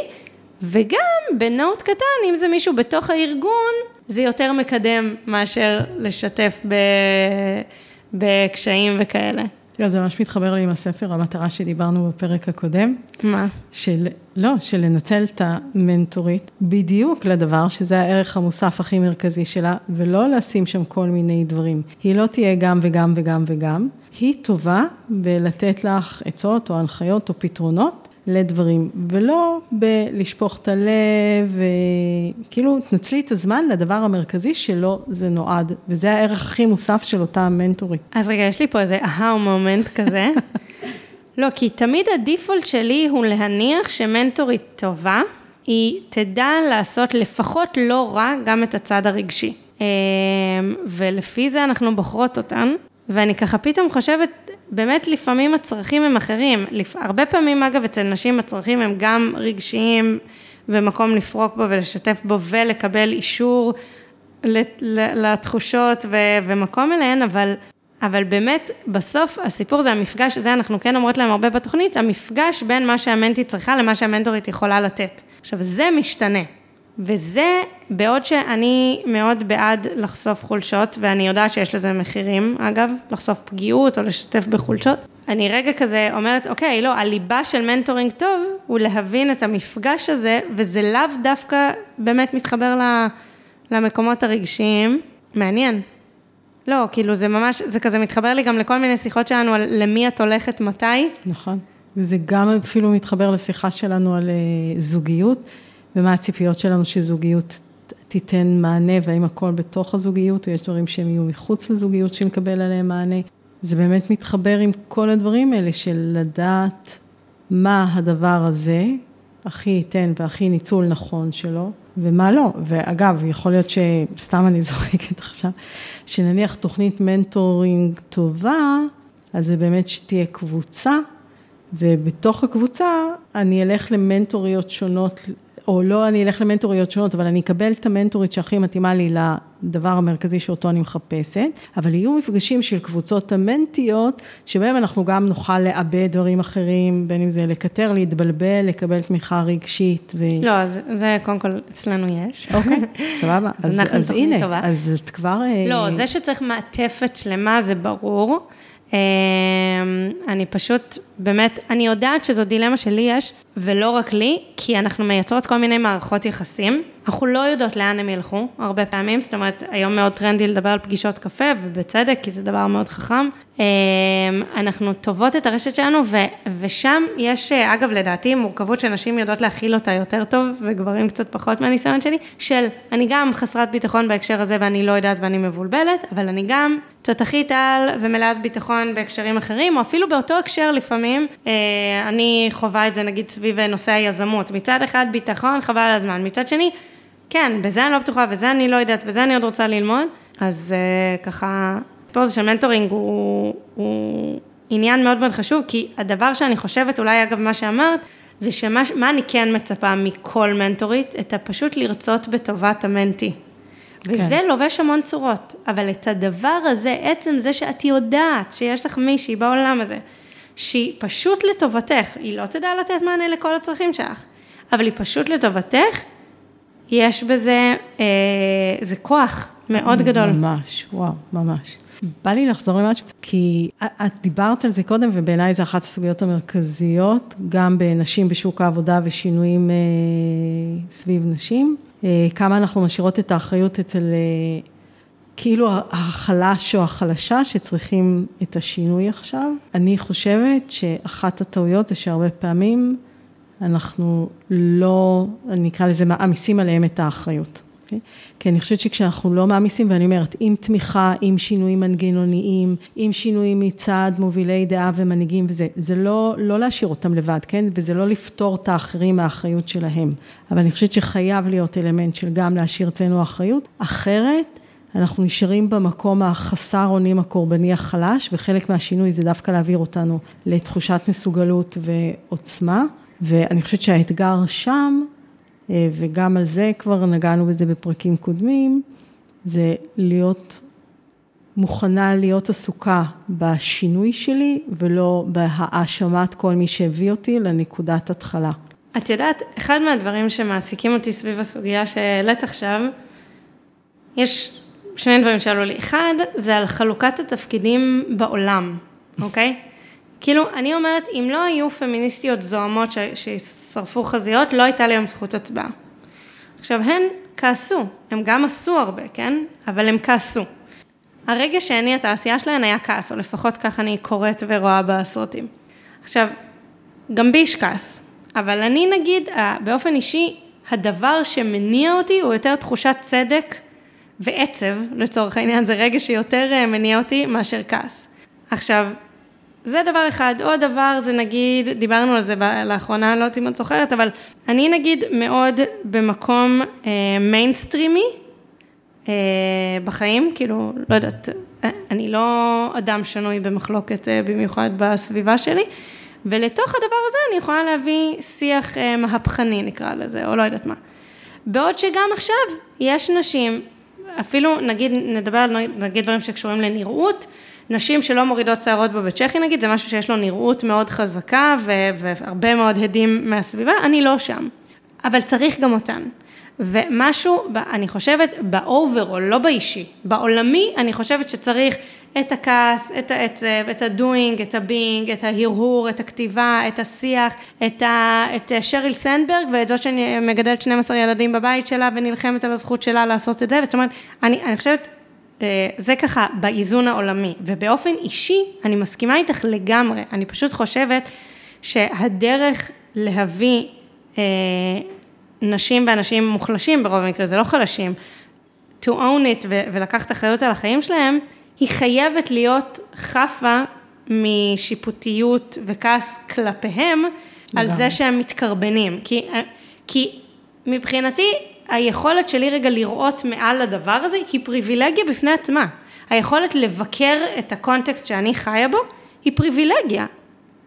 [0.61, 3.73] וגם בנוט קטן, אם זה מישהו בתוך הארגון,
[4.07, 6.75] זה יותר מקדם מאשר לשתף ב...
[8.13, 9.43] בקשיים וכאלה.
[9.79, 12.95] לא, זה ממש מתחבר לי עם הספר, המטרה שדיברנו בפרק הקודם.
[13.23, 13.47] מה?
[13.71, 20.29] של, לא, של לנצל את המנטורית בדיוק לדבר, שזה הערך המוסף הכי מרכזי שלה, ולא
[20.29, 21.81] לשים שם כל מיני דברים.
[22.03, 23.87] היא לא תהיה גם וגם וגם וגם,
[24.19, 28.08] היא טובה בלתת לך עצות או הנחיות או פתרונות.
[28.29, 31.59] לדברים, ולא בלשפוך את הלב,
[32.47, 37.49] וכאילו, תנצלי את הזמן לדבר המרכזי שלו זה נועד, וזה הערך הכי מוסף של אותה
[37.49, 38.01] מנטורית.
[38.11, 40.29] אז רגע, יש לי פה איזה אהה מומנט כזה.
[41.37, 45.21] לא, כי תמיד הדיפולט שלי הוא להניח שמנטורית טובה,
[45.65, 49.53] היא תדע לעשות לפחות לא רע גם את הצד הרגשי.
[49.81, 49.85] אמ,
[50.85, 52.73] ולפי זה אנחנו בוחרות אותן,
[53.09, 56.65] ואני ככה פתאום חושבת, באמת לפעמים הצרכים הם אחרים.
[56.95, 60.19] הרבה פעמים, אגב, אצל נשים הצרכים הם גם רגשיים
[60.69, 63.73] ומקום לפרוק בו ולשתף בו ולקבל אישור
[65.13, 66.05] לתחושות
[66.45, 67.53] ומקום אליהן, אבל,
[68.01, 72.87] אבל באמת, בסוף הסיפור זה המפגש, זה אנחנו כן אומרות להם הרבה בתוכנית, המפגש בין
[72.87, 75.21] מה שהמנטית צריכה למה שהמנטורית יכולה לתת.
[75.39, 76.43] עכשיו, זה משתנה.
[76.99, 83.97] וזה, בעוד שאני מאוד בעד לחשוף חולשות, ואני יודעת שיש לזה מחירים, אגב, לחשוף פגיעות
[83.97, 89.31] או לשתף בחולשות, אני רגע כזה אומרת, אוקיי, לא, הליבה של מנטורינג טוב הוא להבין
[89.31, 92.79] את המפגש הזה, וזה לאו דווקא באמת מתחבר
[93.71, 95.01] למקומות הרגשיים.
[95.35, 95.81] מעניין.
[96.67, 100.07] לא, כאילו זה ממש, זה כזה מתחבר לי גם לכל מיני שיחות שלנו על למי
[100.07, 101.09] את הולכת מתי.
[101.25, 101.59] נכון,
[101.97, 104.35] וזה גם אפילו מתחבר לשיחה שלנו על אה,
[104.81, 105.49] זוגיות.
[105.95, 107.59] ומה הציפיות שלנו שזוגיות
[108.07, 112.87] תיתן מענה, והאם הכל בתוך הזוגיות, או יש דברים שהם יהיו מחוץ לזוגיות שנקבל עליהם
[112.87, 113.21] מענה.
[113.61, 116.99] זה באמת מתחבר עם כל הדברים האלה של לדעת
[117.49, 118.85] מה הדבר הזה
[119.45, 122.53] הכי ייתן והכי ניצול נכון שלו, ומה לא.
[122.63, 125.51] ואגב, יכול להיות שסתם אני זורקת עכשיו,
[126.05, 128.79] שנניח תוכנית מנטורינג טובה,
[129.33, 130.97] אז זה באמת שתהיה קבוצה,
[131.73, 132.85] ובתוך הקבוצה
[133.35, 135.29] אני אלך למנטוריות שונות
[135.69, 139.89] או לא אני אלך למנטוריות שונות, אבל אני אקבל את המנטורית שהכי מתאימה לי לדבר
[139.89, 146.11] המרכזי שאותו אני מחפשת, אבל יהיו מפגשים של קבוצות המנטיות, שבהם אנחנו גם נוכל לאבד
[146.11, 150.13] דברים אחרים, בין אם זה לקטר, להתבלבל, לקבל תמיכה רגשית.
[150.15, 150.25] ו...
[150.41, 152.49] לא, זה, זה קודם כל אצלנו יש.
[152.53, 152.81] אוקיי,
[153.21, 153.51] סבבה.
[153.63, 154.59] אז, אז, אז הנה, טובה.
[154.63, 155.41] אז את כבר...
[155.67, 158.47] לא, אה, זה שצריך מעטפת שלמה זה ברור.
[158.93, 158.97] אמ,
[160.27, 165.45] אני פשוט, באמת, אני יודעת שזו דילמה שלי יש, ולא רק לי, כי אנחנו מייצרות
[165.45, 166.83] כל מיני מערכות יחסים.
[167.07, 170.79] אנחנו לא יודעות לאן הם ילכו, הרבה פעמים, זאת אומרת, היום מאוד טרנדי לדבר על
[170.79, 173.29] פגישות קפה, ובצדק, כי זה דבר מאוד חכם.
[173.59, 173.63] אמ,
[174.55, 176.17] אנחנו טובות את הרשת שלנו, ו,
[176.59, 182.01] ושם יש, אגב, לדעתי, מורכבות שנשים יודעות להכיל אותה יותר טוב, וגברים קצת פחות מהניסיון
[182.01, 186.43] שלי, של אני גם חסרת ביטחון בהקשר הזה, ואני לא יודעת ואני מבולבלת, אבל אני
[186.47, 191.08] גם תותחית על ומלאת ביטחון בהקשרים אחרים, או אפילו באותו הקשר לפעמים,
[191.47, 191.51] אה,
[192.07, 194.51] אני חווה את זה נגיד סביב נושא היזמות.
[194.51, 196.71] מצד אחד ביטחון, חבל על הזמן, מצד שני,
[197.29, 200.07] כן, בזה אני לא בטוחה, בזה אני לא יודעת, בזה אני עוד רוצה ללמוד,
[200.39, 206.33] אז uh, ככה, הסיפור הזה של מנטורינג הוא, הוא עניין מאוד מאוד חשוב, כי הדבר
[206.33, 207.99] שאני חושבת, אולי אגב מה שאמרת,
[208.39, 213.33] זה שמה אני כן מצפה מכל מנטורית, את הפשוט לרצות בטובת המנטי.
[214.05, 214.45] וזה כן.
[214.47, 219.81] לובש המון צורות, אבל את הדבר הזה, עצם זה שאת יודעת שיש לך מישהי בעולם
[219.81, 219.97] הזה,
[220.59, 224.23] שהיא פשוט לטובתך, היא לא תדע לתת מענה לכל הצרכים שלך,
[224.71, 225.99] אבל היא פשוט לטובתך,
[226.91, 228.05] יש בזה, אה,
[228.81, 230.29] זה כוח מאוד גדול.
[230.29, 231.77] ממש, וואו, ממש.
[232.25, 237.33] בא לי לחזור למשהו, כי את דיברת על זה קודם, ובעיניי זו אחת הסוגיות המרכזיות,
[237.49, 239.75] גם בנשים בשוק העבודה ושינויים אה,
[240.91, 241.77] סביב נשים.
[242.03, 244.69] אה, כמה אנחנו משאירות את האחריות אצל אה,
[245.41, 249.51] כאילו החלש או החלשה שצריכים את השינוי עכשיו.
[249.75, 252.97] אני חושבת שאחת הטעויות זה שהרבה פעמים
[253.61, 257.61] אנחנו לא, אני אקרא לזה, מעמיסים עליהם את האחריות.
[257.61, 257.83] Okay?
[257.83, 257.99] אוקיי?
[258.39, 263.59] כי אני חושבת שכשאנחנו לא מעמיסים, ואני אומרת, עם תמיכה, עם שינויים מנגנוניים, עם שינויים
[263.59, 267.65] מצד מובילי דעה ומנהיגים וזה, זה לא, לא להשאיר אותם לבד, כן?
[267.75, 270.13] וזה לא לפתור את האחרים מהאחריות שלהם.
[270.51, 274.59] אבל אני חושבת שחייב להיות אלמנט של גם להשאיר אצלנו אחריות, אחרת
[274.95, 281.77] אנחנו נשארים במקום החסר אונים הקורבני החלש, וחלק מהשינוי זה דווקא להעביר אותנו לתחושת מסוגלות
[281.81, 282.85] ועוצמה.
[283.21, 285.03] ואני חושבת שהאתגר שם,
[285.69, 288.81] אה, וגם על זה כבר נגענו בזה בפרקים קודמים,
[289.45, 290.59] זה להיות
[291.57, 298.51] מוכנה להיות עסוקה בשינוי שלי ולא בהאשמת כל מי שהביא אותי לנקודת התחלה.
[298.97, 302.81] את יודעת, אחד מהדברים שמעסיקים אותי סביב הסוגיה שהעלית עכשיו,
[304.17, 304.61] יש
[304.99, 305.77] שני דברים שעלו לי.
[305.77, 308.77] אחד, זה על חלוקת התפקידים בעולם,
[309.21, 309.55] אוקיי?
[310.19, 315.33] כאילו, אני אומרת, אם לא היו פמיניסטיות זוהמות שישרפו חזיות, לא הייתה לי היום זכות
[315.33, 315.67] הצבעה.
[316.59, 317.01] עכשיו, הן
[317.37, 319.43] כעסו, הם גם עשו הרבה, כן?
[319.67, 320.45] אבל הם כעסו.
[321.27, 325.47] הרגע שהניע את העשייה שלהן היה כעס, או לפחות ככה אני קוראת ורואה בסרטים.
[326.01, 326.27] עכשיו,
[327.13, 328.03] גם בי יש כעס,
[328.35, 329.29] אבל אני נגיד,
[329.63, 330.39] באופן אישי,
[330.71, 333.55] הדבר שמניע אותי הוא יותר תחושת צדק
[334.19, 338.07] ועצב, לצורך העניין, זה רגע שיותר אה, מניע אותי מאשר כעס.
[338.51, 338.87] עכשיו,
[339.65, 340.35] זה דבר אחד.
[340.43, 344.09] עוד דבר זה נגיד, דיברנו על זה לאחרונה, לא יודעת אם את זוכרת, אבל
[344.47, 348.05] אני נגיד מאוד במקום אה, מיינסטרימי
[349.07, 349.13] אה,
[349.83, 351.29] בחיים, כאילו, לא יודעת,
[351.63, 355.63] אה, אני לא אדם שנוי במחלוקת אה, במיוחד בסביבה שלי,
[356.25, 360.75] ולתוך הדבר הזה אני יכולה להביא שיח אה, מהפכני נקרא לזה, או לא יודעת מה.
[361.45, 362.35] בעוד שגם עכשיו
[362.79, 363.61] יש נשים,
[364.19, 367.25] אפילו נגיד, נדבר על נגיד דברים שקשורים לנראות,
[367.69, 371.55] נשים שלא מורידות שערות בבית שחי נגיד, זה משהו שיש לו נראות מאוד חזקה
[371.97, 374.47] והרבה מאוד הדים מהסביבה, אני לא שם.
[375.03, 376.03] אבל צריך גם אותן.
[376.59, 381.75] ומשהו, אני חושבת, ב overall, לא באישי, בעולמי, אני חושבת שצריך
[382.19, 386.79] את הכעס, את העצב, את ה doing, את ה being, את ההרהור, את הכתיבה, את
[386.79, 387.33] השיח,
[387.65, 392.83] את, ה, את שריל סנדברג ואת זאת שמגדלת 12 ילדים בבית שלה ונלחמת על הזכות
[392.83, 393.89] שלה לעשות את זה, זאת אומרת,
[394.23, 394.87] אני, אני חושבת,
[395.41, 401.09] אה, זה ככה באיזון העולמי, ובאופן אישי, אני מסכימה איתך לגמרי, אני פשוט חושבת
[401.61, 403.63] שהדרך להביא
[404.17, 404.23] אה,
[405.41, 407.93] נשים ואנשים מוחלשים ברוב המקרה, זה לא חלשים,
[408.81, 411.19] to own it ולקחת אחריות על החיים שלהם,
[411.59, 413.61] היא חייבת להיות חפה
[414.09, 417.03] משיפוטיות וכעס כלפיהם
[417.55, 418.99] על זה שהם מתקרבנים.
[419.03, 419.27] כי,
[419.87, 420.19] כי
[420.65, 421.31] מבחינתי,
[421.67, 425.65] היכולת שלי רגע לראות מעל הדבר הזה היא פריבילגיה בפני עצמה.
[426.09, 428.77] היכולת לבקר את הקונטקסט שאני חיה בו
[429.25, 430.05] היא פריבילגיה.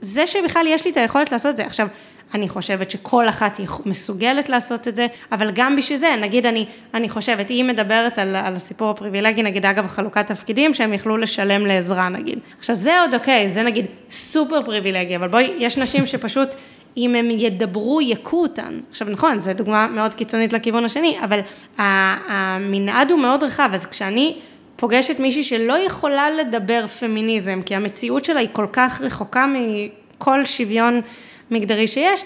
[0.01, 1.67] זה שבכלל יש לי את היכולת לעשות את זה.
[1.67, 1.89] עכשיו,
[2.35, 6.67] אני חושבת שכל אחת היא מסוגלת לעשות את זה, אבל גם בשביל זה, נגיד אני,
[6.95, 11.67] אני חושבת, היא מדברת על, על הסיפור הפריבילגי, נגיד אגב חלוקת תפקידים, שהם יכלו לשלם
[11.67, 12.39] לעזרה נגיד.
[12.59, 16.49] עכשיו זה עוד אוקיי, זה נגיד סופר פריבילגי, אבל בואי, יש נשים שפשוט,
[16.97, 18.81] אם הם ידברו, יכו אותן.
[18.91, 21.41] עכשיו נכון, זו דוגמה מאוד קיצונית לכיוון השני, אבל
[21.79, 24.37] המנעד הוא מאוד רחב, אז כשאני...
[24.77, 31.01] פוגשת מישהי שלא יכולה לדבר פמיניזם, כי המציאות שלה היא כל כך רחוקה מכל שוויון
[31.53, 32.25] מגדרי שיש,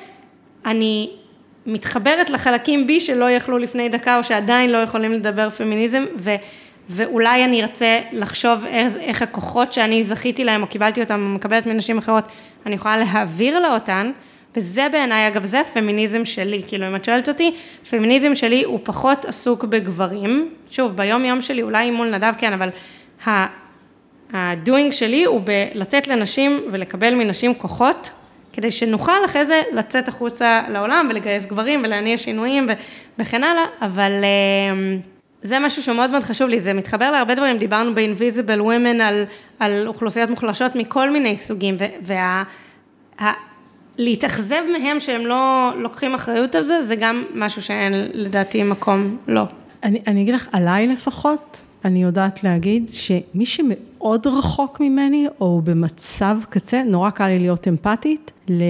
[0.66, 1.10] אני
[1.66, 6.34] מתחברת לחלקים בי שלא יכלו לפני דקה או שעדיין לא יכולים לדבר פמיניזם ו,
[6.88, 11.66] ואולי אני ארצה לחשוב איך, איך הכוחות שאני זכיתי להם או קיבלתי אותם או מקבלת
[11.66, 12.24] מנשים אחרות,
[12.66, 14.12] אני יכולה להעביר לה אותן
[14.56, 17.54] וזה בעיניי, אגב, זה הפמיניזם שלי, כאילו, אם את שואלת אותי,
[17.90, 22.68] פמיניזם שלי הוא פחות עסוק בגברים, שוב, ביום יום שלי, אולי מול נדב כן, אבל
[23.26, 28.10] ה-doing שלי הוא בלתת לנשים ולקבל מנשים כוחות
[28.56, 32.66] כדי שנוכל אחרי זה לצאת החוצה לעולם ולגייס גברים ולהניע שינויים
[33.18, 34.12] וכן הלאה, אבל
[34.72, 34.98] אמ,
[35.42, 39.24] זה משהו שמאוד מאוד חשוב לי, זה מתחבר להרבה דברים, דיברנו ב-Invisible Women על,
[39.58, 42.42] על אוכלוסיות מוחלשות מכל מיני סוגים, וה...
[43.98, 49.42] להתאכזב מהם שהם לא לוקחים אחריות על זה, זה גם משהו שאין לדעתי מקום, לא.
[49.82, 53.76] אני, אני אגיד לך, עליי לפחות, אני יודעת להגיד שמי שמאוד
[54.14, 58.62] רחוק ממני, או במצב קצה, נורא קל לי להיות אמפתית, ל...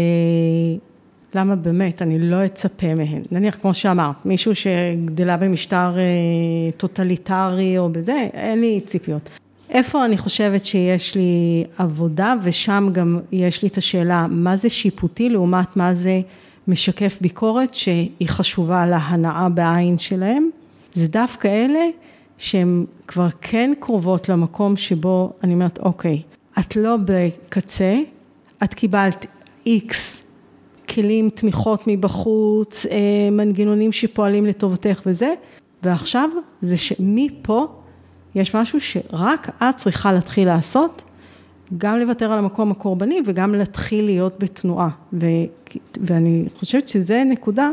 [1.34, 3.22] למה באמת, אני לא אצפה מהן.
[3.32, 9.30] נניח, כמו שאמרת, מישהו שגדלה במשטר אה, טוטליטרי או בזה, אין לי ציפיות.
[9.70, 15.28] איפה אני חושבת שיש לי עבודה, ושם גם יש לי את השאלה, מה זה שיפוטי
[15.28, 16.20] לעומת מה זה
[16.68, 20.50] משקף ביקורת שהיא חשובה להנאה בעין שלהם,
[20.94, 21.86] זה דווקא אלה
[22.38, 26.22] שהן כבר כן קרובות למקום שבו אני אומרת, אוקיי,
[26.58, 27.98] את לא בקצה,
[28.64, 29.26] את קיבלת
[29.66, 30.22] איקס
[30.88, 35.34] כלים, תמיכות מבחוץ, אה, מנגנונים שפועלים לטובתך וזה,
[35.82, 37.66] ועכשיו זה שמפה
[38.34, 41.02] יש משהו שרק את צריכה להתחיל לעשות,
[41.78, 44.88] גם לוותר על המקום הקורבני וגם להתחיל להיות בתנועה.
[45.12, 45.26] ו,
[46.00, 47.70] ואני חושבת שזה נקודה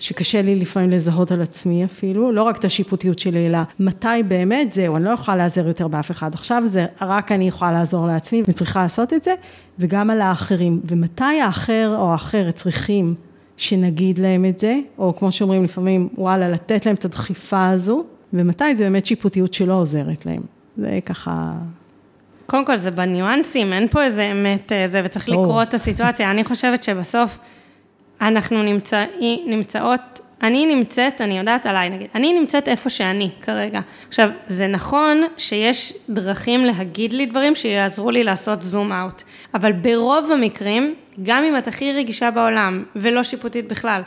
[0.00, 4.72] שקשה לי לפעמים לזהות על עצמי אפילו, לא רק את השיפוטיות שלי, אלא מתי באמת
[4.72, 6.34] זהו, אני לא יכולה לעזר יותר באף אחד.
[6.34, 9.34] עכשיו זה רק אני יכולה לעזור לעצמי וצריכה לעשות את זה,
[9.78, 10.80] וגם על האחרים.
[10.84, 13.14] ומתי האחר או האחרת צריכים
[13.56, 18.74] שנגיד להם את זה, או כמו שאומרים לפעמים, וואלה, לתת להם את הדחיפה הזו, ומתי
[18.76, 20.42] זה באמת שיפוטיות שלא עוזרת להם.
[20.76, 21.52] זה ככה...
[22.46, 26.30] קודם כל זה בניואנסים, אין פה איזה אמת אה, זה, וצריך לקרוא את הסיטואציה.
[26.30, 27.38] אני חושבת שבסוף
[28.20, 29.04] אנחנו נמצא,
[29.46, 33.80] נמצאות אני נמצאת, אני יודעת עליי נגיד, אני נמצאת איפה שאני כרגע.
[34.08, 39.22] עכשיו, זה נכון שיש דרכים להגיד לי דברים שיעזרו לי לעשות זום אאוט,
[39.54, 44.02] אבל ברוב המקרים, גם אם את הכי רגישה בעולם ולא שיפוטית בכלל,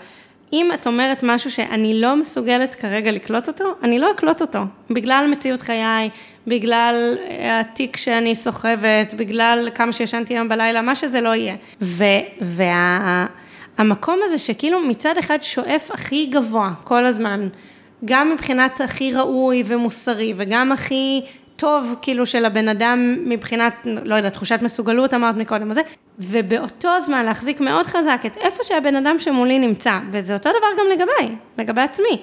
[0.53, 4.59] אם את אומרת משהו שאני לא מסוגלת כרגע לקלוט אותו, אני לא אקלוט אותו.
[4.89, 6.09] בגלל מציאות חיי,
[6.47, 7.17] בגלל
[7.59, 11.55] התיק שאני סוחבת, בגלל כמה שישנתי היום בלילה, מה שזה לא יהיה.
[11.81, 13.25] והמקום וה,
[14.23, 17.47] הזה שכאילו מצד אחד שואף הכי גבוה כל הזמן,
[18.05, 21.21] גם מבחינת הכי ראוי ומוסרי, וגם הכי
[21.55, 25.81] טוב כאילו של הבן אדם מבחינת, לא יודעת, תחושת מסוגלות אמרת מקודם, הזה,
[26.19, 30.85] ובאותו זמן להחזיק מאוד חזק את איפה שהבן אדם שמולי נמצא, וזה אותו דבר גם
[30.91, 32.21] לגביי, לגבי עצמי.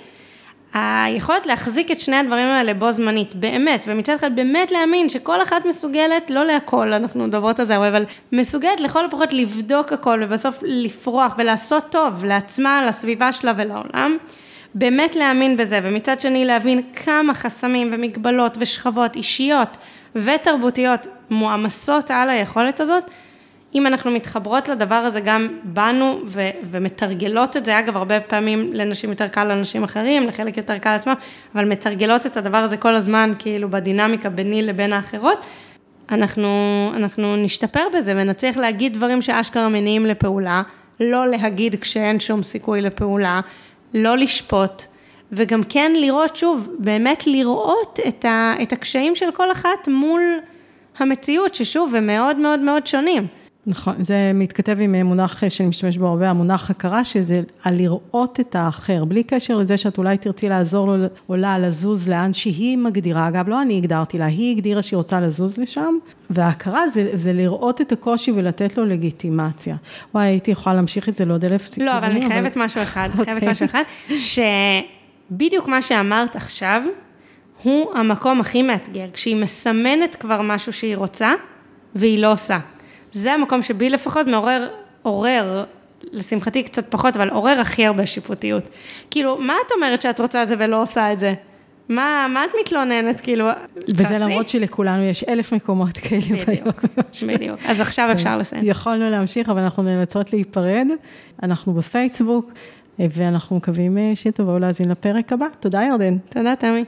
[0.74, 5.66] היכולת להחזיק את שני הדברים האלה בו זמנית, באמת, ומצד אחד באמת להאמין שכל אחת
[5.66, 10.59] מסוגלת, לא להכל, אנחנו מדברות על זה הרבה, אבל מסוגלת לכל הפחות לבדוק הכל ובסוף
[10.62, 14.16] לפרוח ולעשות טוב לעצמה, לסביבה שלה ולעולם.
[14.74, 19.76] באמת להאמין בזה, ומצד שני להבין כמה חסמים ומגבלות ושכבות אישיות
[20.14, 23.11] ותרבותיות מועמסות על היכולת הזאת,
[23.74, 29.11] אם אנחנו מתחברות לדבר הזה גם בנו ו- ומתרגלות את זה, אגב, הרבה פעמים לנשים
[29.11, 31.14] יותר קל לאנשים אחרים, לחלק יותר קל לעצמם,
[31.54, 35.46] אבל מתרגלות את הדבר הזה כל הזמן, כאילו בדינמיקה ביני לבין האחרות,
[36.11, 36.48] אנחנו,
[36.96, 40.62] אנחנו נשתפר בזה ונצליח להגיד דברים שאשכרה מניעים לפעולה,
[41.00, 43.40] לא להגיד כשאין שום סיכוי לפעולה,
[43.94, 44.83] לא לשפוט,
[45.33, 50.22] וגם כן לראות, שוב, באמת לראות את, ה, את הקשיים של כל אחת מול
[50.98, 53.26] המציאות, ששוב, הם מאוד מאוד מאוד שונים.
[53.66, 58.54] נכון, זה מתכתב עם מונח שאני משתמש בו הרבה, המונח הכרה, שזה על לראות את
[58.54, 63.28] האחר, בלי קשר לזה שאת אולי תרצי לעזור לו או לה לזוז לאן שהיא מגדירה,
[63.28, 65.94] אגב, לא אני הגדרתי לה, היא הגדירה שהיא רוצה לזוז לשם,
[66.30, 69.76] וההכרה זה, זה לראות את הקושי ולתת לו לגיטימציה.
[70.14, 71.92] וואי, הייתי יכולה להמשיך את זה לעוד אלף סיכונים.
[71.92, 72.64] לא, אבל אני חייבת אבל...
[72.64, 73.24] משהו אחד, okay.
[73.24, 73.50] חייבת אוקיי.
[73.50, 73.82] משהו אחד,
[75.30, 76.82] שבדיוק מה שאמרת עכשיו,
[77.62, 81.32] הוא המקום הכי מאתגר, כשהיא מסמנת כבר משהו שהיא רוצה,
[81.94, 82.58] והיא לא עושה.
[83.12, 84.68] זה המקום שבי לפחות מעורר,
[85.02, 85.64] עורר,
[86.12, 88.64] לשמחתי קצת פחות, אבל עורר הכי הרבה שיפוטיות.
[89.10, 91.34] כאילו, מה את אומרת שאת רוצה זה ולא עושה את זה?
[91.88, 93.46] מה, מה את מתלוננת, כאילו,
[93.88, 94.20] וזה תעשי?
[94.20, 96.84] למרות שלכולנו יש אלף מקומות כאלה בדיוק,
[97.26, 97.60] בדיוק.
[97.66, 98.62] אז עכשיו אפשר לסיים.
[98.64, 100.86] יכולנו להמשיך, אבל אנחנו נאלצות להיפרד.
[101.42, 102.52] אנחנו בפייסבוק,
[102.98, 105.46] ואנחנו מקווים שתבואו להאזין לפרק הבא.
[105.60, 106.16] תודה, ירדן.
[106.28, 106.84] תודה, תמי.